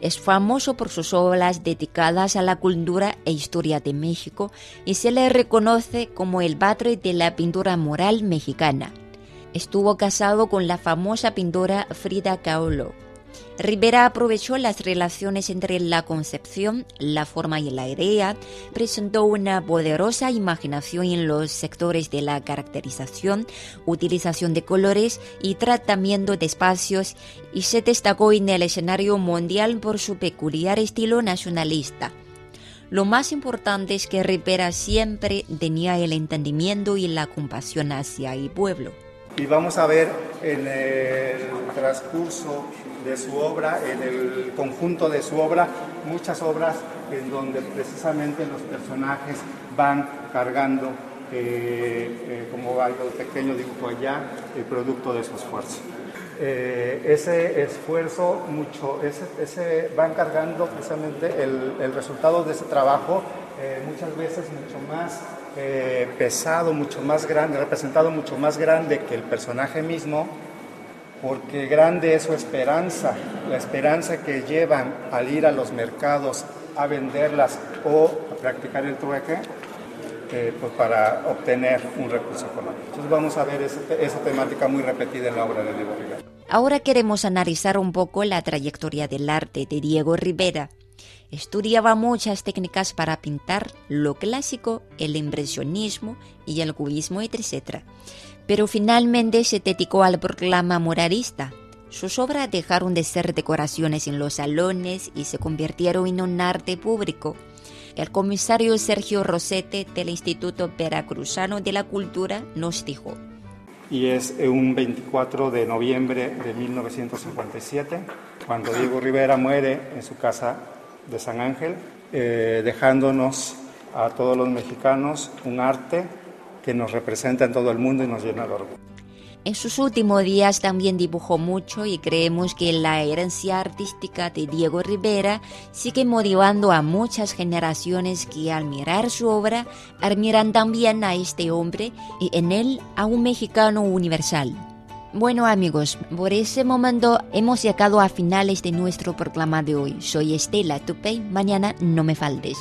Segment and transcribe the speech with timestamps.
[0.00, 4.50] Es famoso por sus obras dedicadas a la cultura e historia de México
[4.84, 8.92] y se le reconoce como el padre de la pintura moral mexicana.
[9.52, 13.03] Estuvo casado con la famosa pintora Frida Kahlo.
[13.58, 18.36] Rivera aprovechó las relaciones entre la concepción, la forma y la idea,
[18.72, 23.46] presentó una poderosa imaginación en los sectores de la caracterización,
[23.86, 27.16] utilización de colores y tratamiento de espacios
[27.52, 32.10] y se destacó en el escenario mundial por su peculiar estilo nacionalista.
[32.90, 38.50] Lo más importante es que Rivera siempre tenía el entendimiento y la compasión hacia el
[38.50, 38.92] pueblo.
[39.36, 40.08] Y vamos a ver
[40.42, 42.66] en el transcurso
[43.04, 45.68] de su obra, en el conjunto de su obra,
[46.06, 46.76] muchas obras
[47.10, 49.36] en donde precisamente los personajes
[49.76, 50.88] van cargando,
[51.32, 54.22] eh, eh, como algo pequeño dibujo allá,
[54.56, 55.80] el producto de su esfuerzo.
[56.40, 63.22] Eh, ese esfuerzo, mucho, ese, ese van cargando precisamente el, el, resultado de ese trabajo
[63.60, 65.20] eh, muchas veces mucho más
[65.56, 70.26] eh, pesado, mucho más grande, representado mucho más grande que el personaje mismo,
[71.22, 73.14] porque grande es su esperanza,
[73.48, 76.44] la esperanza que llevan al ir a los mercados
[76.76, 79.38] a venderlas o a practicar el trueque,
[80.32, 82.82] eh, pues para obtener un recurso económico.
[82.86, 86.18] Entonces vamos a ver esa, temática muy repetida en la obra de Diego Rivera.
[86.48, 90.70] Ahora queremos analizar un poco la trayectoria del arte de Diego Rivera.
[91.34, 97.82] Estudiaba muchas técnicas para pintar lo clásico, el impresionismo y el cubismo, etc.
[98.46, 101.52] Pero finalmente se dedicó al proclama moralista.
[101.90, 106.76] Sus obras dejaron de ser decoraciones en los salones y se convirtieron en un arte
[106.76, 107.34] público.
[107.96, 113.14] El comisario Sergio Rosete del Instituto Veracruzano de la Cultura nos dijo.
[113.90, 117.98] Y es un 24 de noviembre de 1957,
[118.46, 120.70] cuando Diego Rivera muere en su casa
[121.10, 121.74] de San Ángel,
[122.12, 123.56] eh, dejándonos
[123.94, 126.04] a todos los mexicanos un arte
[126.64, 128.84] que nos representa en todo el mundo y nos llena de orgullo.
[129.44, 134.82] En sus últimos días también dibujó mucho y creemos que la herencia artística de Diego
[134.82, 139.66] Rivera sigue motivando a muchas generaciones que al mirar su obra
[140.00, 144.73] admiran también a este hombre y en él a un mexicano universal.
[145.14, 149.96] Bueno amigos, por ese momento hemos llegado a finales de nuestro programa de hoy.
[150.00, 152.58] Soy Estela Tupey, mañana no me faltes.